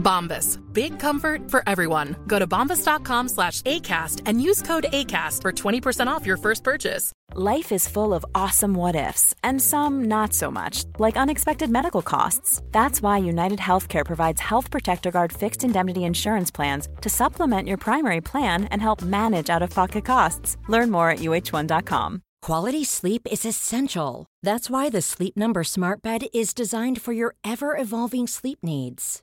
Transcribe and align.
Bombas. 0.00 0.58
Big 0.72 0.98
comfort 0.98 1.50
for 1.50 1.62
everyone. 1.66 2.16
Go 2.26 2.40
to 2.40 2.46
bombas.com 2.46 3.28
slash 3.28 3.62
ACAST 3.62 4.22
and 4.26 4.42
use 4.42 4.60
code 4.62 4.86
ACAST 4.92 5.42
for 5.42 5.52
20% 5.52 6.08
off 6.08 6.26
your 6.26 6.36
first 6.36 6.64
purchase. 6.64 7.12
Life 7.34 7.70
is 7.70 7.86
full 7.86 8.12
of 8.12 8.24
awesome 8.34 8.74
what 8.74 8.96
ifs, 8.96 9.32
and 9.44 9.62
some 9.62 10.04
not 10.08 10.32
so 10.32 10.50
much, 10.50 10.84
like 10.98 11.16
unexpected 11.16 11.70
medical 11.70 12.02
costs. 12.02 12.60
That's 12.72 13.00
why 13.00 13.18
United 13.18 13.60
Healthcare 13.60 14.04
provides 14.04 14.40
Health 14.40 14.68
Protector 14.68 15.12
Guard 15.12 15.32
fixed 15.32 15.62
indemnity 15.62 16.04
insurance 16.04 16.50
plans 16.50 16.88
to 17.02 17.08
supplement 17.08 17.68
your 17.68 17.76
primary 17.76 18.20
plan 18.20 18.64
and 18.64 18.82
help 18.82 19.02
manage 19.02 19.48
out 19.48 19.62
of 19.62 19.70
pocket 19.70 20.04
costs. 20.04 20.56
Learn 20.68 20.90
more 20.90 21.10
at 21.10 21.20
uh1.com. 21.20 22.22
Quality 22.42 22.84
sleep 22.84 23.28
is 23.30 23.44
essential. 23.44 24.26
That's 24.42 24.70
why 24.70 24.88
the 24.88 25.02
Sleep 25.02 25.36
Number 25.36 25.62
Smart 25.62 26.02
Bed 26.02 26.22
is 26.32 26.54
designed 26.54 27.00
for 27.00 27.12
your 27.12 27.34
ever 27.44 27.76
evolving 27.76 28.26
sleep 28.26 28.58
needs. 28.62 29.22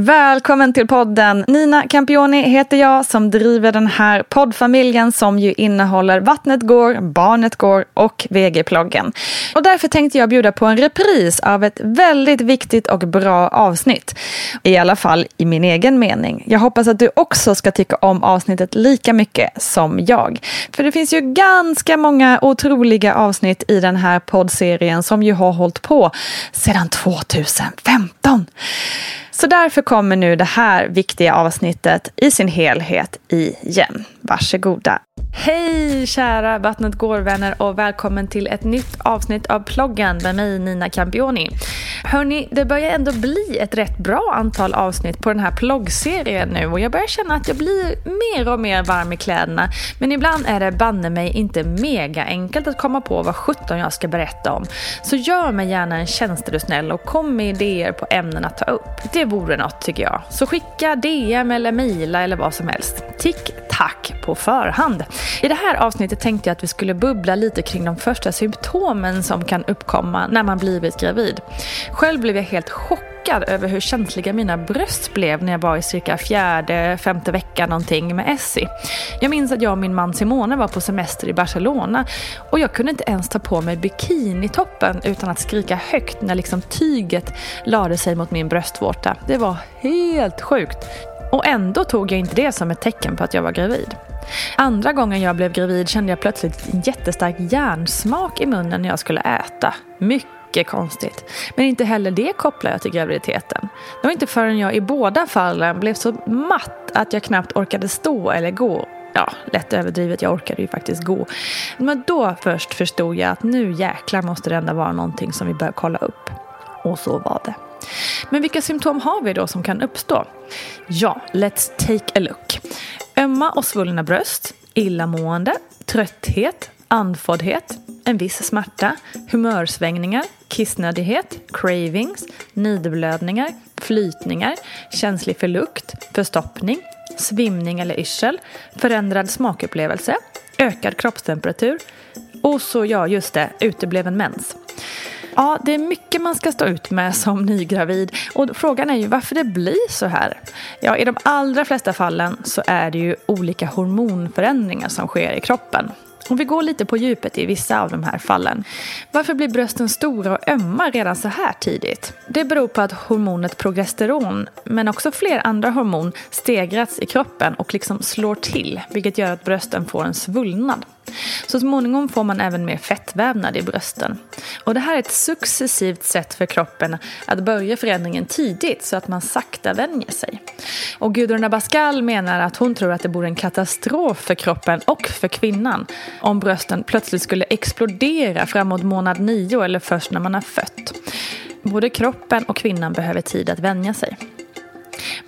Välkommen 0.00 0.72
till 0.72 0.86
podden. 0.86 1.44
Nina 1.48 1.88
Campioni 1.88 2.42
heter 2.42 2.76
jag 2.76 3.06
som 3.06 3.30
driver 3.30 3.72
den 3.72 3.86
här 3.86 4.22
poddfamiljen 4.22 5.12
som 5.12 5.38
ju 5.38 5.52
innehåller 5.52 6.20
Vattnet 6.20 6.62
går, 6.62 7.00
Barnet 7.00 7.56
går 7.56 7.84
och 7.94 8.26
VG-ploggen. 8.30 9.12
Och 9.54 9.62
därför 9.62 9.88
tänkte 9.88 10.18
jag 10.18 10.28
bjuda 10.28 10.52
på 10.52 10.66
en 10.66 10.76
repris 10.76 11.40
av 11.40 11.64
ett 11.64 11.80
väldigt 11.84 12.40
viktigt 12.40 12.86
och 12.86 12.98
bra 12.98 13.48
avsnitt. 13.48 14.18
I 14.62 14.76
alla 14.76 14.96
fall 14.96 15.26
i 15.36 15.44
min 15.44 15.64
egen 15.64 15.98
mening. 15.98 16.44
Jag 16.46 16.58
hoppas 16.58 16.88
att 16.88 16.98
du 16.98 17.10
också 17.16 17.54
ska 17.54 17.70
tycka 17.70 17.96
om 17.96 18.24
avsnittet 18.24 18.74
lika 18.74 19.12
mycket 19.12 19.62
som 19.62 20.00
jag. 20.04 20.40
För 20.72 20.84
det 20.84 20.92
finns 20.92 21.12
ju 21.12 21.20
ganska 21.20 21.96
många 21.96 22.38
otroliga 22.42 23.14
avsnitt 23.14 23.64
i 23.68 23.80
den 23.80 23.96
här 23.96 24.18
poddserien 24.18 25.02
som 25.02 25.22
ju 25.22 25.32
har 25.32 25.52
hållit 25.52 25.82
på 25.82 26.10
sedan 26.52 26.88
2015. 26.88 28.46
Så 29.40 29.46
därför 29.46 29.82
kommer 29.82 30.16
nu 30.16 30.36
det 30.36 30.44
här 30.44 30.88
viktiga 30.88 31.34
avsnittet 31.34 32.12
i 32.16 32.30
sin 32.30 32.48
helhet 32.48 33.18
igen. 33.28 34.04
Varsågoda. 34.20 35.02
Hej 35.32 36.06
kära 36.06 36.58
Vattnet 36.58 36.94
går-vänner 36.94 37.62
och 37.62 37.78
välkommen 37.78 38.28
till 38.28 38.46
ett 38.46 38.64
nytt 38.64 39.00
avsnitt 39.00 39.46
av 39.46 39.60
ploggen 39.60 40.18
med 40.22 40.34
mig 40.34 40.58
Nina 40.58 40.88
Campioni. 40.90 41.50
Hörni, 42.04 42.48
det 42.50 42.64
börjar 42.64 42.90
ändå 42.90 43.12
bli 43.12 43.58
ett 43.60 43.74
rätt 43.74 43.98
bra 43.98 44.32
antal 44.34 44.74
avsnitt 44.74 45.18
på 45.18 45.28
den 45.28 45.40
här 45.40 45.50
ploggserien 45.50 46.48
nu 46.48 46.66
och 46.66 46.80
jag 46.80 46.92
börjar 46.92 47.06
känna 47.06 47.34
att 47.34 47.48
jag 47.48 47.56
blir 47.56 47.96
mer 48.04 48.52
och 48.52 48.60
mer 48.60 48.82
varm 48.82 49.12
i 49.12 49.16
kläderna. 49.16 49.68
Men 49.98 50.12
ibland 50.12 50.46
är 50.46 50.60
det 50.60 50.72
banne 50.72 51.10
mig 51.10 51.30
inte 51.30 51.64
mega 51.64 52.24
enkelt 52.24 52.68
att 52.68 52.78
komma 52.78 53.00
på 53.00 53.22
vad 53.22 53.36
sjutton 53.36 53.78
jag 53.78 53.92
ska 53.92 54.08
berätta 54.08 54.52
om. 54.52 54.64
Så 55.02 55.16
gör 55.16 55.52
mig 55.52 55.68
gärna 55.68 55.96
en 55.96 56.06
tjänst 56.06 56.48
är 56.48 56.52
du 56.52 56.60
snäll 56.60 56.92
och 56.92 57.04
kom 57.04 57.36
med 57.36 57.48
idéer 57.48 57.92
på 57.92 58.06
ämnen 58.10 58.44
att 58.44 58.58
ta 58.58 58.64
upp. 58.64 59.12
Det 59.12 59.24
vore 59.24 59.56
något 59.56 59.80
tycker 59.80 60.02
jag. 60.02 60.22
Så 60.30 60.46
skicka 60.46 60.96
DM 60.96 61.50
eller 61.50 61.72
mejla 61.72 62.22
eller 62.22 62.36
vad 62.36 62.54
som 62.54 62.68
helst. 62.68 63.04
Tick 63.18 63.67
tack 63.78 64.14
på 64.24 64.34
förhand. 64.34 65.04
I 65.42 65.48
det 65.48 65.54
här 65.54 65.74
avsnittet 65.74 66.20
tänkte 66.20 66.48
jag 66.48 66.52
att 66.52 66.62
vi 66.62 66.66
skulle 66.66 66.94
bubbla 66.94 67.34
lite 67.34 67.62
kring 67.62 67.84
de 67.84 67.96
första 67.96 68.32
symptomen 68.32 69.22
som 69.22 69.44
kan 69.44 69.64
uppkomma 69.64 70.26
när 70.26 70.42
man 70.42 70.58
blivit 70.58 71.00
gravid. 71.00 71.40
Själv 71.92 72.20
blev 72.20 72.36
jag 72.36 72.42
helt 72.42 72.70
chockad 72.70 73.44
över 73.48 73.68
hur 73.68 73.80
känsliga 73.80 74.32
mina 74.32 74.56
bröst 74.56 75.14
blev 75.14 75.42
när 75.42 75.52
jag 75.52 75.58
var 75.58 75.76
i 75.76 75.82
cirka 75.82 76.18
fjärde, 76.18 76.98
femte 77.00 77.32
veckan 77.32 77.68
någonting 77.68 78.16
med 78.16 78.28
Essie. 78.28 78.68
Jag 79.20 79.30
minns 79.30 79.52
att 79.52 79.62
jag 79.62 79.72
och 79.72 79.78
min 79.78 79.94
man 79.94 80.14
Simone 80.14 80.56
var 80.56 80.68
på 80.68 80.80
semester 80.80 81.28
i 81.28 81.32
Barcelona 81.32 82.04
och 82.50 82.58
jag 82.58 82.72
kunde 82.72 82.90
inte 82.90 83.04
ens 83.06 83.28
ta 83.28 83.38
på 83.38 83.60
mig 83.60 83.76
bikinitoppen 83.76 85.00
utan 85.04 85.28
att 85.28 85.38
skrika 85.38 85.80
högt 85.90 86.22
när 86.22 86.34
liksom 86.34 86.60
tyget 86.60 87.32
lade 87.64 87.96
sig 87.96 88.14
mot 88.14 88.30
min 88.30 88.48
bröstvårta. 88.48 89.16
Det 89.26 89.36
var 89.36 89.56
helt 89.80 90.40
sjukt. 90.40 90.78
Och 91.32 91.46
ändå 91.46 91.84
tog 91.84 92.12
jag 92.12 92.18
inte 92.18 92.34
det 92.34 92.52
som 92.52 92.70
ett 92.70 92.80
tecken 92.80 93.16
på 93.16 93.24
att 93.24 93.34
jag 93.34 93.42
var 93.42 93.52
gravid. 93.52 93.94
Andra 94.56 94.92
gången 94.92 95.20
jag 95.20 95.36
blev 95.36 95.52
gravid 95.52 95.88
kände 95.88 96.12
jag 96.12 96.20
plötsligt 96.20 96.74
en 96.74 96.80
jättestark 96.80 97.36
järnsmak 97.38 98.40
i 98.40 98.46
munnen 98.46 98.82
när 98.82 98.88
jag 98.88 98.98
skulle 98.98 99.20
äta. 99.20 99.74
Mycket 99.98 100.66
konstigt. 100.66 101.24
Men 101.56 101.66
inte 101.66 101.84
heller 101.84 102.10
det 102.10 102.32
kopplar 102.36 102.70
jag 102.70 102.82
till 102.82 102.90
graviditeten. 102.90 103.68
Det 104.02 104.06
var 104.06 104.12
inte 104.12 104.26
förrän 104.26 104.58
jag 104.58 104.74
i 104.74 104.80
båda 104.80 105.26
fallen 105.26 105.80
blev 105.80 105.94
så 105.94 106.12
matt 106.26 106.90
att 106.94 107.12
jag 107.12 107.22
knappt 107.22 107.56
orkade 107.56 107.88
stå 107.88 108.30
eller 108.30 108.50
gå 108.50 108.88
Ja, 109.12 109.32
lätt 109.52 109.72
överdrivet, 109.72 110.22
jag 110.22 110.32
orkade 110.32 110.62
ju 110.62 110.68
faktiskt 110.68 111.04
gå. 111.04 111.26
Men 111.76 112.02
då 112.06 112.34
först 112.40 112.74
förstod 112.74 113.16
jag 113.16 113.30
att 113.30 113.42
nu 113.42 113.72
jäklar 113.72 114.22
måste 114.22 114.50
det 114.50 114.56
ändå 114.56 114.72
vara 114.72 114.92
någonting 114.92 115.32
som 115.32 115.46
vi 115.46 115.54
bör 115.54 115.72
kolla 115.72 115.98
upp. 115.98 116.30
Och 116.84 116.98
så 116.98 117.18
var 117.18 117.40
det. 117.44 117.54
Men 118.30 118.42
vilka 118.42 118.62
symptom 118.62 119.00
har 119.00 119.22
vi 119.22 119.32
då 119.32 119.46
som 119.46 119.62
kan 119.62 119.82
uppstå? 119.82 120.26
Ja, 120.86 121.20
let's 121.32 121.70
take 121.78 122.18
a 122.18 122.20
look. 122.20 122.60
Ömma 123.16 123.50
och 123.50 123.64
svullna 123.64 124.02
bröst, 124.02 124.54
illamående, 124.74 125.54
trötthet, 125.84 126.70
andfåddhet, 126.88 127.78
en 128.04 128.16
viss 128.16 128.46
smärta, 128.46 128.96
humörsvängningar, 129.30 130.24
kissnödighet, 130.48 131.38
cravings, 131.52 132.24
nidblödningar, 132.52 133.48
flytningar, 133.76 134.54
känslig 134.92 135.38
för 135.38 135.48
lukt, 135.48 136.14
förstoppning, 136.14 136.78
svimning 137.18 137.80
eller 137.80 138.00
yrsel, 138.00 138.40
förändrad 138.76 139.30
smakupplevelse, 139.30 140.16
ökad 140.58 140.96
kroppstemperatur 140.96 141.78
och 142.42 142.62
så, 142.62 142.84
ja 142.84 143.06
just 143.06 143.34
det, 143.34 143.50
utebliven 143.60 144.16
mens. 144.16 144.56
Ja, 145.36 145.58
det 145.64 145.74
är 145.74 145.78
mycket 145.78 146.22
man 146.22 146.34
ska 146.34 146.52
stå 146.52 146.64
ut 146.64 146.90
med 146.90 147.16
som 147.16 147.46
nygravid 147.46 148.12
och 148.34 148.56
frågan 148.56 148.90
är 148.90 148.96
ju 148.96 149.06
varför 149.06 149.34
det 149.34 149.44
blir 149.44 149.90
så 149.90 150.06
här. 150.06 150.40
Ja, 150.80 150.96
i 150.96 151.04
de 151.04 151.16
allra 151.22 151.64
flesta 151.64 151.92
fallen 151.92 152.36
så 152.44 152.62
är 152.66 152.90
det 152.90 152.98
ju 152.98 153.16
olika 153.26 153.66
hormonförändringar 153.66 154.88
som 154.88 155.08
sker 155.08 155.32
i 155.32 155.40
kroppen. 155.40 155.90
Och 156.30 156.40
vi 156.40 156.44
går 156.44 156.62
lite 156.62 156.84
på 156.84 156.96
djupet 156.96 157.38
i 157.38 157.46
vissa 157.46 157.80
av 157.80 157.90
de 157.90 158.02
här 158.04 158.18
fallen. 158.18 158.64
Varför 159.12 159.34
blir 159.34 159.48
brösten 159.48 159.88
stora 159.88 160.32
och 160.32 160.48
ömma 160.48 160.90
redan 160.90 161.16
så 161.16 161.28
här 161.28 161.52
tidigt? 161.60 162.12
Det 162.28 162.44
beror 162.44 162.68
på 162.68 162.80
att 162.80 162.92
hormonet 162.92 163.56
progesteron, 163.56 164.48
men 164.64 164.88
också 164.88 165.10
fler 165.10 165.46
andra 165.46 165.70
hormon, 165.70 166.12
stegrats 166.30 166.98
i 166.98 167.06
kroppen 167.06 167.54
och 167.54 167.74
liksom 167.74 168.02
slår 168.02 168.34
till, 168.34 168.80
vilket 168.90 169.18
gör 169.18 169.32
att 169.32 169.44
brösten 169.44 169.84
får 169.84 170.04
en 170.04 170.14
svullnad. 170.14 170.84
Så 171.46 171.60
småningom 171.60 172.08
får 172.08 172.24
man 172.24 172.40
även 172.40 172.64
mer 172.64 172.76
fettvävnad 172.76 173.56
i 173.56 173.62
brösten. 173.62 174.18
Och 174.64 174.74
det 174.74 174.80
här 174.80 174.94
är 174.94 174.98
ett 174.98 175.10
successivt 175.10 176.04
sätt 176.04 176.34
för 176.34 176.46
kroppen 176.46 176.96
att 177.26 177.40
börja 177.40 177.76
förändringen 177.76 178.26
tidigt 178.26 178.84
så 178.84 178.96
att 178.96 179.08
man 179.08 179.20
sakta 179.20 179.72
vänjer 179.72 180.12
sig. 180.12 180.42
Och 180.98 181.14
Gudrun 181.14 181.44
Abascal 181.44 182.02
menar 182.02 182.40
att 182.40 182.56
hon 182.56 182.74
tror 182.74 182.92
att 182.92 183.02
det 183.02 183.08
vore 183.08 183.26
en 183.26 183.34
katastrof 183.34 184.18
för 184.20 184.34
kroppen 184.34 184.80
och 184.84 185.06
för 185.06 185.28
kvinnan 185.28 185.86
om 186.20 186.40
brösten 186.40 186.82
plötsligt 186.82 187.22
skulle 187.22 187.44
explodera 187.44 188.46
framåt 188.46 188.82
månad 188.82 189.20
nio 189.20 189.62
eller 189.64 189.78
först 189.78 190.10
när 190.10 190.20
man 190.20 190.34
har 190.34 190.40
fött. 190.40 190.92
Både 191.62 191.90
kroppen 191.90 192.44
och 192.44 192.56
kvinnan 192.56 192.92
behöver 192.92 193.20
tid 193.20 193.50
att 193.50 193.58
vänja 193.58 193.94
sig. 193.94 194.16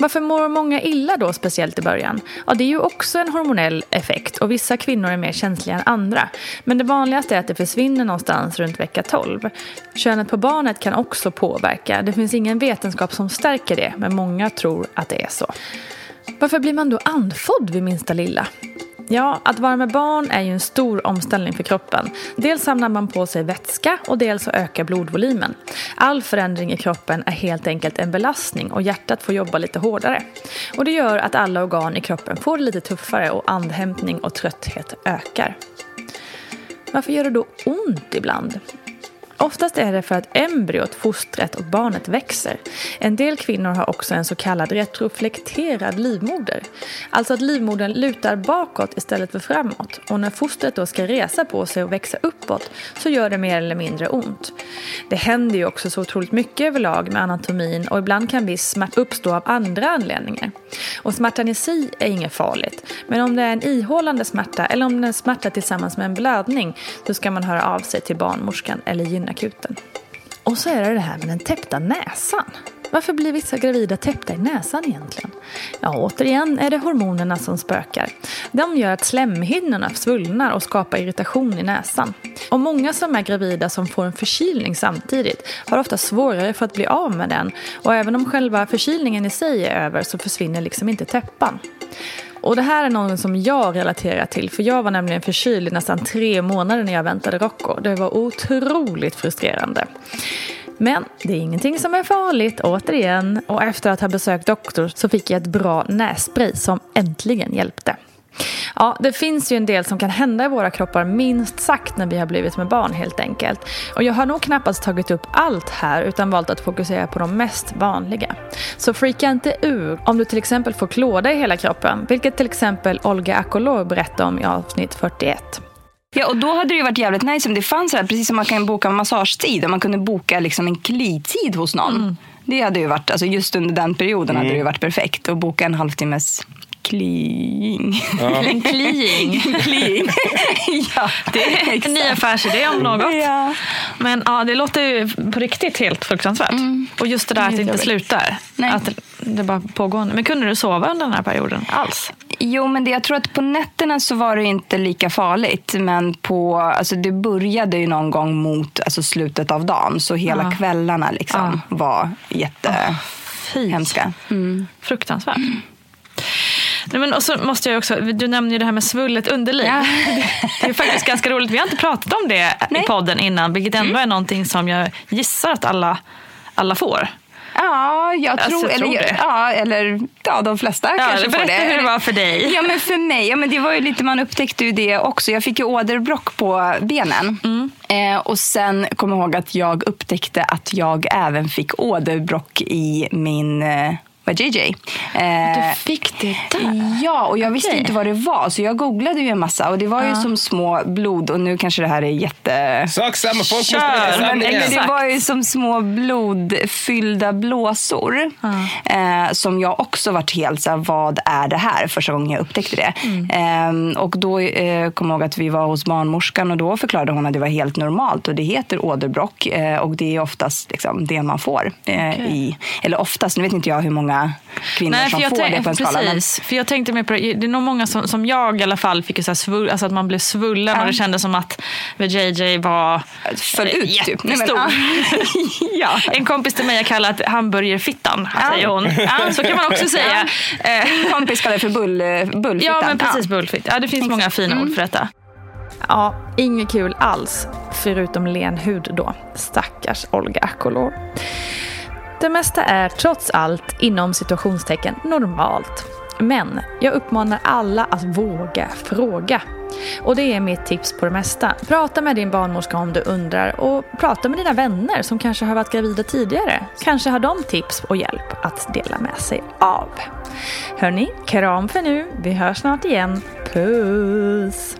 Varför 0.01 0.21
mår 0.21 0.49
många 0.49 0.83
illa 0.83 1.17
då, 1.17 1.33
speciellt 1.33 1.79
i 1.79 1.83
början? 1.83 2.21
Ja, 2.47 2.55
det 2.55 2.65
är 2.65 2.69
ju 2.69 2.79
också 2.79 3.19
en 3.19 3.29
hormonell 3.29 3.85
effekt 3.91 4.39
och 4.39 4.51
vissa 4.51 4.77
kvinnor 4.77 5.11
är 5.11 5.17
mer 5.17 5.33
känsliga 5.33 5.77
än 5.77 5.83
andra. 5.87 6.29
Men 6.65 6.79
det 6.79 6.85
vanligaste 6.85 7.37
är 7.37 7.41
att 7.41 7.47
det 7.47 7.55
försvinner 7.55 8.05
någonstans 8.05 8.59
runt 8.59 8.81
vecka 8.81 9.03
12. 9.03 9.51
Könet 9.95 10.29
på 10.29 10.37
barnet 10.37 10.79
kan 10.79 10.95
också 10.95 11.31
påverka. 11.31 12.03
Det 12.03 12.13
finns 12.13 12.35
ingen 12.35 12.59
vetenskap 12.59 13.13
som 13.13 13.29
stärker 13.29 13.77
det, 13.77 13.95
men 13.97 14.15
många 14.15 14.51
tror 14.51 14.87
att 14.95 15.09
det 15.09 15.23
är 15.23 15.31
så. 15.31 15.47
Varför 16.39 16.59
blir 16.59 16.73
man 16.73 16.91
då 16.91 16.99
andfådd 17.05 17.71
vid 17.71 17.83
minsta 17.83 18.15
lilla? 18.15 18.47
Ja, 19.13 19.41
att 19.45 19.59
vara 19.59 19.77
med 19.77 19.93
barn 19.93 20.31
är 20.31 20.41
ju 20.41 20.53
en 20.53 20.61
stor 20.61 21.07
omställning 21.07 21.53
för 21.53 21.63
kroppen. 21.63 22.11
Dels 22.37 22.63
samlar 22.63 22.89
man 22.89 23.09
på 23.09 23.27
sig 23.27 23.43
vätska 23.43 23.99
och 24.07 24.19
dels 24.19 24.45
så 24.45 24.51
ökar 24.51 24.85
blodvolymen. 24.85 25.55
All 25.97 26.23
förändring 26.23 26.73
i 26.73 26.77
kroppen 26.77 27.23
är 27.27 27.33
helt 27.33 27.67
enkelt 27.67 27.99
en 27.99 28.11
belastning 28.11 28.73
och 28.73 28.83
hjärtat 28.83 29.23
får 29.23 29.35
jobba 29.35 29.59
lite 29.59 29.79
hårdare. 29.79 30.23
Och 30.77 30.85
det 30.85 30.91
gör 30.91 31.19
att 31.19 31.35
alla 31.35 31.63
organ 31.63 31.97
i 31.97 32.01
kroppen 32.01 32.37
får 32.37 32.59
det 32.59 32.65
lite 32.65 32.81
tuffare 32.81 33.31
och 33.31 33.51
andhämtning 33.51 34.19
och 34.19 34.35
trötthet 34.35 34.95
ökar. 35.05 35.57
Varför 36.93 37.13
gör 37.13 37.25
det 37.25 37.31
då 37.31 37.47
ont 37.67 38.15
ibland? 38.15 38.61
Oftast 39.41 39.79
är 39.79 39.93
det 39.93 40.03
för 40.03 40.15
att 40.15 40.29
embryot, 40.33 40.95
fostret 40.95 41.55
och 41.55 41.65
barnet 41.65 42.09
växer. 42.09 42.57
En 42.99 43.17
del 43.17 43.37
kvinnor 43.37 43.71
har 43.71 43.91
också 43.91 44.15
en 44.15 44.25
så 44.25 44.35
kallad 44.35 44.73
retroflekterad 44.73 45.99
livmoder. 45.99 46.63
Alltså 47.11 47.35
att 47.35 47.41
livmodern 47.41 47.93
lutar 47.93 48.37
bakåt 48.37 48.97
istället 48.97 49.33
för 49.33 49.39
framåt. 49.39 50.01
Och 50.11 50.21
när 50.21 50.31
fostret 50.31 50.77
då 50.77 50.87
ska 50.87 51.07
resa 51.07 51.45
på 51.45 51.67
sig 51.67 51.85
och 51.85 51.93
växa 51.93 52.19
uppåt 52.23 52.71
så 52.99 53.09
gör 53.09 53.31
det 53.31 53.39
mer 53.39 53.59
eller 53.59 53.75
mindre 53.75 54.09
ont. 54.09 54.53
Det 55.11 55.17
händer 55.17 55.57
ju 55.57 55.67
också 55.67 55.91
så 55.91 56.01
otroligt 56.01 56.33
mycket 56.33 56.67
överlag 56.67 57.13
med 57.13 57.23
anatomin 57.23 57.89
och 57.89 57.99
ibland 57.99 58.31
kan 58.31 58.47
viss 58.47 58.71
smärta 58.71 59.01
uppstå 59.01 59.35
av 59.35 59.43
andra 59.45 59.91
anledningar. 59.91 60.51
Och 61.03 61.15
smärtan 61.15 61.49
i 61.49 61.55
sig 61.55 61.91
är 61.99 62.07
inget 62.07 62.33
farligt. 62.33 62.93
Men 63.07 63.21
om 63.21 63.37
det 63.37 63.43
är 63.43 63.53
en 63.53 63.63
ihållande 63.63 64.25
smärta 64.25 64.67
eller 64.67 64.87
om 64.87 65.01
det 65.01 65.05
är 65.05 65.07
en 65.07 65.13
smärta 65.13 65.51
tillsammans 65.51 65.97
med 65.97 66.07
en 66.07 66.15
blödning 66.15 66.77
så 67.07 67.15
ska 67.15 67.31
man 67.31 67.45
höra 67.45 67.67
av 67.67 67.79
sig 67.79 68.01
till 68.01 68.17
barnmorskan 68.17 68.81
eller 68.85 69.05
akuten. 69.31 69.77
Och 70.43 70.59
så 70.59 70.71
är 70.71 70.83
det 70.83 70.95
det 70.95 71.01
här 71.01 71.19
med 71.19 71.29
den 71.29 71.39
täppta 71.39 71.79
näsan. 71.79 72.51
Varför 72.91 73.13
blir 73.13 73.33
vissa 73.33 73.57
gravida 73.57 73.97
täppta 73.97 74.35
i 74.35 74.39
näsan 74.39 74.85
egentligen? 74.87 75.31
Ja, 75.81 75.97
återigen 75.97 76.59
är 76.59 76.71
det 76.71 76.79
hormonerna 76.79 77.37
som 77.37 77.59
spökar. 77.59 78.09
De 78.53 78.77
gör 78.77 78.93
att 78.93 79.05
slemhinnorna 79.05 79.91
svullnar 79.91 80.53
och 80.53 80.63
skapar 80.63 80.99
irritation 80.99 81.59
i 81.59 81.63
näsan. 81.63 82.15
Och 82.51 82.61
många 82.61 82.93
som 82.93 83.17
är 83.17 83.23
gravida 83.23 83.69
som 83.69 83.87
får 83.87 84.05
en 84.05 84.13
förkylning 84.13 84.77
samtidigt 84.77 85.49
har 85.67 85.79
ofta 85.79 85.97
svårare 85.97 86.53
för 86.53 86.65
att 86.65 86.75
bli 86.75 86.87
av 86.87 87.17
med 87.17 87.29
den. 87.29 87.51
Och 87.75 87.95
även 87.95 88.15
om 88.15 88.25
själva 88.25 88.67
förkylningen 88.67 89.27
i 89.27 89.31
sig 89.31 89.65
är 89.65 89.85
över 89.85 90.03
så 90.03 90.19
försvinner 90.19 90.61
liksom 90.61 90.89
inte 90.89 91.05
täppan. 91.05 91.59
Och 92.41 92.57
det 92.57 92.63
här 92.63 92.85
är 92.85 92.91
någon 92.91 93.19
som 93.19 93.37
jag 93.37 93.77
relaterar 93.77 94.27
till 94.27 94.51
för 94.51 94.63
jag 94.63 94.83
var 94.83 94.91
nämligen 94.91 95.23
förkyld 95.23 95.69
i 95.69 95.71
nästan 95.71 95.99
tre 95.99 96.43
månader 96.43 96.85
när 96.85 96.93
jag 96.93 97.03
väntade 97.03 97.39
Rocco. 97.39 97.81
Det 97.81 97.95
var 97.95 98.15
otroligt 98.17 99.15
frustrerande. 99.15 99.87
Men 100.79 101.05
det 101.23 101.33
är 101.33 101.37
ingenting 101.37 101.79
som 101.79 101.95
är 101.95 102.03
farligt, 102.03 102.61
återigen. 102.61 103.41
Och 103.47 103.63
efter 103.63 103.91
att 103.91 104.01
ha 104.01 104.09
besökt 104.09 104.47
doktor 104.47 104.89
så 104.95 105.09
fick 105.09 105.31
jag 105.31 105.43
ett 105.43 105.49
bra 105.49 105.85
nässpray 105.89 106.53
som 106.55 106.81
äntligen 106.95 107.55
hjälpte. 107.55 107.97
Ja, 108.75 108.97
det 109.01 109.13
finns 109.13 109.53
ju 109.53 109.57
en 109.57 109.67
del 109.67 109.85
som 109.85 109.99
kan 109.99 110.11
hända 110.11 110.45
i 110.45 110.49
våra 110.49 110.71
kroppar 110.71 111.05
minst 111.05 111.61
sagt 111.61 111.97
när 111.97 112.07
vi 112.07 112.19
har 112.19 112.27
blivit 112.27 112.57
med 112.57 112.69
barn 112.69 112.93
helt 112.93 113.21
enkelt. 113.21 113.61
Och 113.97 114.03
jag 114.03 114.13
har 114.13 114.27
nog 114.27 114.43
knappast 114.43 114.83
tagit 114.83 115.11
upp 115.11 115.27
allt 115.33 115.71
här 115.71 116.03
utan 116.03 116.31
valt 116.31 116.51
att 116.51 116.61
fokusera 116.61 117.07
på 117.07 117.19
de 117.19 117.37
mest 117.37 117.73
vanliga. 117.77 118.35
Så 118.77 118.95
freaka 118.95 119.31
inte 119.31 119.57
ur 119.63 120.01
om 120.05 120.19
du 120.19 120.25
till 120.25 120.39
exempel 120.39 120.75
får 120.75 120.87
klåda 120.87 121.33
i 121.33 121.37
hela 121.37 121.57
kroppen, 121.57 122.07
vilket 122.09 122.37
till 122.37 122.47
exempel 122.47 123.01
Olga 123.03 123.37
Akolor 123.37 123.85
berättade 123.85 124.29
om 124.29 124.39
i 124.39 124.45
avsnitt 124.45 124.95
41. 124.95 125.61
Ja, 126.17 126.27
och 126.27 126.37
då 126.37 126.55
hade 126.55 126.69
det 126.69 126.75
ju 126.75 126.83
varit 126.83 126.99
jävligt 126.99 127.23
nice 127.23 127.49
om 127.49 127.55
det 127.55 127.63
fanns 127.63 127.93
här, 127.93 128.05
precis 128.05 128.27
som 128.27 128.37
man 128.37 128.45
kan 128.45 128.67
boka 128.67 128.91
massagetid, 128.91 129.65
om 129.65 129.71
man 129.71 129.81
kunde 129.81 129.99
boka 129.99 130.41
liksom 130.41 130.67
en 130.67 130.77
klitid 130.77 131.57
hos 131.57 131.75
någon. 131.75 131.97
Mm. 131.97 132.17
Det 132.45 132.61
hade 132.61 132.81
ju 132.81 132.87
varit, 132.87 133.11
alltså 133.11 133.27
just 133.27 133.57
under 133.57 133.75
den 133.75 133.95
perioden 133.95 134.31
mm. 134.31 134.37
hade 134.37 134.51
det 134.51 134.57
ju 134.59 134.65
varit 134.65 134.81
perfekt 134.81 135.29
att 135.29 135.37
boka 135.37 135.65
en 135.65 135.75
halvtimmes 135.75 136.47
Kling. 136.83 138.03
Ja. 138.21 138.43
En 138.51 138.61
kliing. 138.61 139.41
kliing. 139.41 140.07
ja, 140.97 141.11
det 141.33 141.45
är 141.45 141.87
en 141.87 141.95
ny 141.95 142.01
affärsidé 142.01 142.69
om 142.69 142.83
något. 142.83 143.15
Ja. 143.15 143.55
Men 143.99 144.23
ja, 144.27 144.45
det 144.45 144.55
låter 144.55 144.83
ju 144.83 145.09
på 145.09 145.41
riktigt 145.41 145.79
helt 145.79 146.05
fruktansvärt. 146.05 146.51
Mm. 146.51 146.87
Och 147.01 147.07
just 147.07 147.29
det 147.29 147.35
där 147.35 147.49
att 147.49 147.57
det 147.57 147.63
inte 147.63 147.79
slutar. 147.79 148.37
Nej. 148.57 148.71
Att 148.71 148.89
det 149.19 149.43
bara 149.43 149.63
pågår. 149.75 150.05
Men 150.05 150.25
kunde 150.25 150.47
du 150.47 150.57
sova 150.57 150.91
under 150.91 151.07
den 151.07 151.15
här 151.15 151.23
perioden 151.23 151.65
alls? 151.69 152.13
Jo, 152.39 152.67
men 152.67 152.85
det, 152.85 152.91
jag 152.91 153.03
tror 153.03 153.17
att 153.17 153.33
på 153.33 153.41
nätterna 153.41 154.01
så 154.01 154.15
var 154.15 154.37
det 154.37 154.45
inte 154.45 154.79
lika 154.79 155.11
farligt. 155.11 155.75
Men 155.79 156.15
på, 156.15 156.61
alltså 156.61 156.97
det 156.97 157.13
började 157.13 157.77
ju 157.77 157.87
någon 157.87 158.11
gång 158.11 158.35
mot 158.35 158.81
alltså 158.81 159.03
slutet 159.03 159.51
av 159.51 159.67
dagen. 159.67 160.01
Så 160.01 160.15
hela 160.15 160.43
ja. 160.43 160.51
kvällarna 160.51 161.11
liksom 161.11 161.61
ja. 161.69 161.77
var 161.77 162.11
jättehemska. 162.29 164.13
Oh, 164.29 164.37
mm. 164.37 164.67
Fruktansvärt. 164.81 165.39
Nej, 166.85 167.01
men 167.01 167.13
och 167.13 167.23
så 167.23 167.37
måste 167.37 167.71
jag 167.71 167.79
också, 167.79 167.97
du 167.97 168.29
nämnde 168.29 168.53
ju 168.53 168.59
det 168.59 168.65
här 168.65 168.73
med 168.73 168.85
svullet 168.85 169.29
underliv. 169.29 169.67
Ja. 169.67 169.87
Det 170.61 170.69
är 170.69 170.73
faktiskt 170.73 171.07
ganska 171.07 171.31
roligt. 171.31 171.51
Vi 171.51 171.59
har 171.59 171.65
inte 171.65 171.77
pratat 171.77 172.13
om 172.13 172.29
det 172.29 172.57
Nej. 172.71 172.83
i 172.83 172.87
podden 172.87 173.19
innan, 173.21 173.53
vilket 173.53 173.75
ändå 173.75 173.91
mm. 173.91 174.03
är 174.03 174.07
någonting 174.07 174.47
som 174.47 174.69
jag 174.69 174.91
gissar 175.09 175.53
att 175.53 175.65
alla, 175.65 175.99
alla 176.55 176.75
får. 176.75 177.09
Ja, 177.55 178.15
jag 178.15 178.33
alltså, 178.33 178.51
tror, 178.51 178.61
tror 178.61 178.71
eller, 178.71 178.87
det. 178.87 179.17
Ja, 179.19 179.53
eller 179.53 180.01
ja, 180.23 180.43
de 180.43 180.59
flesta 180.59 180.91
ja, 180.99 181.05
kanske 181.09 181.31
får 181.31 181.47
det. 181.47 181.53
hur 181.53 181.77
det 181.77 181.83
var 181.83 181.99
för 181.99 182.13
dig. 182.13 182.53
Ja, 182.55 182.63
men 182.63 182.81
för 182.81 182.97
mig, 182.97 183.29
ja, 183.29 183.37
men 183.37 183.51
det 183.51 183.59
var 183.59 183.73
ju 183.73 183.81
lite, 183.81 184.05
man 184.05 184.21
upptäckte 184.21 184.65
ju 184.65 184.73
det 184.73 184.99
också. 184.99 185.33
Jag 185.33 185.45
fick 185.45 185.59
ju 185.59 185.65
åderbråck 185.65 186.37
på 186.37 186.75
benen. 186.81 187.39
Mm. 187.45 187.71
Eh, 187.89 188.21
och 188.21 188.39
sen 188.39 188.87
kom 188.97 189.11
jag 189.11 189.19
ihåg 189.19 189.37
att 189.37 189.55
jag 189.55 189.83
upptäckte 189.89 190.43
att 190.43 190.73
jag 190.73 191.07
även 191.13 191.49
fick 191.49 191.81
åderbråck 191.81 192.61
i 192.61 193.09
min 193.11 193.63
eh, 193.63 193.95
var 194.31 194.43
JJ. 194.43 194.77
Eh, 195.15 195.71
du 195.71 195.75
fick 195.75 196.21
det 196.21 196.37
där? 196.51 197.01
Ja, 197.03 197.27
och 197.27 197.39
jag 197.39 197.47
okay. 197.47 197.55
visste 197.55 197.77
inte 197.77 197.93
vad 197.93 198.07
det 198.07 198.13
var. 198.13 198.49
Så 198.49 198.63
jag 198.63 198.77
googlade 198.77 199.21
ju 199.21 199.29
en 199.29 199.39
massa 199.39 199.71
och 199.71 199.79
det 199.79 199.87
var 199.87 200.05
ju 200.05 200.15
som 200.15 200.37
små 200.37 200.83
blod 200.87 201.31
och 201.31 201.41
nu 201.41 201.59
kanske 201.59 201.83
det 201.83 201.89
här 201.89 202.03
är 202.03 202.11
jätte... 202.11 202.87
Sak 202.89 203.17
samma, 203.17 203.45
folk 203.45 203.65
Kör. 203.65 204.07
måste 204.07 204.21
men, 204.21 204.39
men 204.39 204.71
Det 204.71 204.85
var 204.89 205.05
ju 205.05 205.21
som 205.21 205.45
små 205.45 205.81
blodfyllda 205.81 207.33
blåsor. 207.33 208.31
Eh, 208.85 209.33
som 209.33 209.61
jag 209.61 209.81
också 209.81 210.13
varit 210.13 210.35
helt 210.35 210.63
så 210.63 210.71
här, 210.71 210.77
vad 210.77 211.19
är 211.25 211.49
det 211.49 211.57
här? 211.57 211.87
Första 211.87 212.13
gången 212.13 212.31
jag 212.31 212.41
upptäckte 212.41 212.77
det. 212.77 212.93
Mm. 213.05 213.91
Eh, 213.91 213.99
och 213.99 214.15
då 214.19 214.39
eh, 214.39 214.91
kom 214.91 215.11
jag 215.11 215.15
ihåg 215.15 215.23
att 215.23 215.39
vi 215.39 215.49
var 215.49 215.67
hos 215.67 215.85
barnmorskan 215.85 216.51
och 216.51 216.57
då 216.57 216.77
förklarade 216.77 217.13
hon 217.13 217.27
att 217.27 217.33
det 217.33 217.39
var 217.39 217.47
helt 217.47 217.77
normalt 217.77 218.29
och 218.29 218.35
det 218.35 218.43
heter 218.43 218.85
åderbråck 218.85 219.49
och 219.81 219.97
det 219.97 220.17
är 220.17 220.21
oftast 220.21 220.71
liksom, 220.71 221.07
det 221.07 221.23
man 221.23 221.39
får. 221.39 221.73
Okay. 221.83 222.27
i, 222.27 222.57
eller 222.83 223.01
oftast, 223.01 223.37
nu 223.37 223.43
vet 223.43 223.53
inte 223.53 223.69
jag 223.69 223.81
hur 223.81 223.91
många 223.91 224.20
kvinnor 224.77 224.91
Nej, 224.91 225.11
som 225.11 225.21
får 225.21 225.51
det 225.51 225.63
på 225.63 225.69
en 225.69 225.77
skala. 225.77 225.99
Precis, 225.99 226.39
men... 226.39 226.49
för 226.49 226.57
jag 226.57 226.67
tänkte 226.67 226.93
mer 226.93 227.03
på 227.03 227.13
det. 227.13 227.33
Det 227.33 227.47
är 227.47 227.49
nog 227.49 227.63
många 227.63 227.87
som, 227.87 228.09
som 228.09 228.27
jag 228.27 228.61
i 228.61 228.63
alla 228.63 228.77
fall 228.77 229.03
fick 229.03 229.25
så 229.25 229.35
svull, 229.35 229.71
alltså 229.71 229.87
att 229.87 229.93
man 229.93 230.09
blev 230.09 230.19
svullen 230.19 230.75
ja. 230.75 230.81
och 230.81 230.87
det 230.87 230.93
kändes 230.93 231.23
som 231.23 231.35
att 231.35 231.63
JJ 231.99 232.59
var 232.59 233.03
Föll 233.37 233.69
ut, 233.69 233.75
typ. 233.75 234.09
jättestor. 234.09 234.69
Typ. 234.69 235.73
ja. 235.81 236.01
En 236.13 236.25
kompis 236.25 236.55
till 236.55 236.65
mig 236.65 236.77
har 236.77 236.85
kallat 236.85 237.21
hamburgerfittan, 237.27 238.29
ja. 238.35 238.51
säger 238.53 238.67
hon. 238.67 238.85
Ja, 238.99 239.33
så 239.33 239.43
kan 239.43 239.57
man 239.57 239.67
också 239.67 239.89
säga. 239.89 240.29
Min 241.03 241.13
kompis 241.13 241.41
kallar 241.41 241.55
det 241.55 241.61
för 241.61 241.69
bull, 241.69 241.99
bullfittan. 242.43 242.77
Ja, 242.81 242.87
men 242.87 242.99
precis. 242.99 243.27
Ja. 243.31 243.37
Bullfitt. 243.37 243.67
Ja, 243.71 243.79
det 243.79 243.89
finns 243.89 244.07
Exakt. 244.07 244.11
många 244.11 244.31
fina 244.31 244.53
mm. 244.53 244.65
ord 244.65 244.75
för 244.75 244.83
detta. 244.83 245.09
Ja, 245.89 246.15
inget 246.37 246.71
kul 246.71 246.97
alls, 246.99 247.47
förutom 247.73 248.27
len 248.27 248.59
hud 248.59 248.89
då. 248.93 249.15
Stackars 249.35 250.07
Olga 250.11 250.41
Akolor. 250.41 250.93
Det 252.21 252.29
mesta 252.29 252.65
är 252.65 252.89
trots 252.89 253.31
allt 253.31 253.77
inom 253.79 254.15
situationstecken 254.15 254.95
normalt. 255.05 255.87
Men 256.19 256.61
jag 256.81 256.95
uppmanar 256.95 257.39
alla 257.43 257.85
att 257.85 258.05
våga 258.05 258.69
fråga. 258.69 259.43
Och 260.03 260.17
det 260.17 260.23
är 260.23 260.41
mitt 260.41 260.67
tips 260.67 260.99
på 260.99 261.05
det 261.05 261.11
mesta. 261.11 261.55
Prata 261.69 262.01
med 262.01 262.17
din 262.17 262.31
barnmorska 262.31 262.77
om 262.77 262.93
du 262.93 263.01
undrar 263.01 263.61
och 263.61 263.85
prata 263.99 264.29
med 264.29 264.39
dina 264.39 264.53
vänner 264.53 265.03
som 265.03 265.19
kanske 265.19 265.45
har 265.45 265.55
varit 265.55 265.73
gravida 265.73 266.03
tidigare. 266.03 266.67
Kanske 266.81 267.11
har 267.11 267.19
de 267.19 267.43
tips 267.43 267.85
och 267.85 267.97
hjälp 267.97 268.45
att 268.45 268.75
dela 268.75 268.99
med 268.99 269.19
sig 269.19 269.43
av. 269.59 269.89
Hörni, 270.79 271.13
kram 271.27 271.69
för 271.69 271.83
nu. 271.83 272.11
Vi 272.23 272.33
hörs 272.33 272.59
snart 272.59 272.85
igen. 272.85 273.23
Puss! 273.53 274.80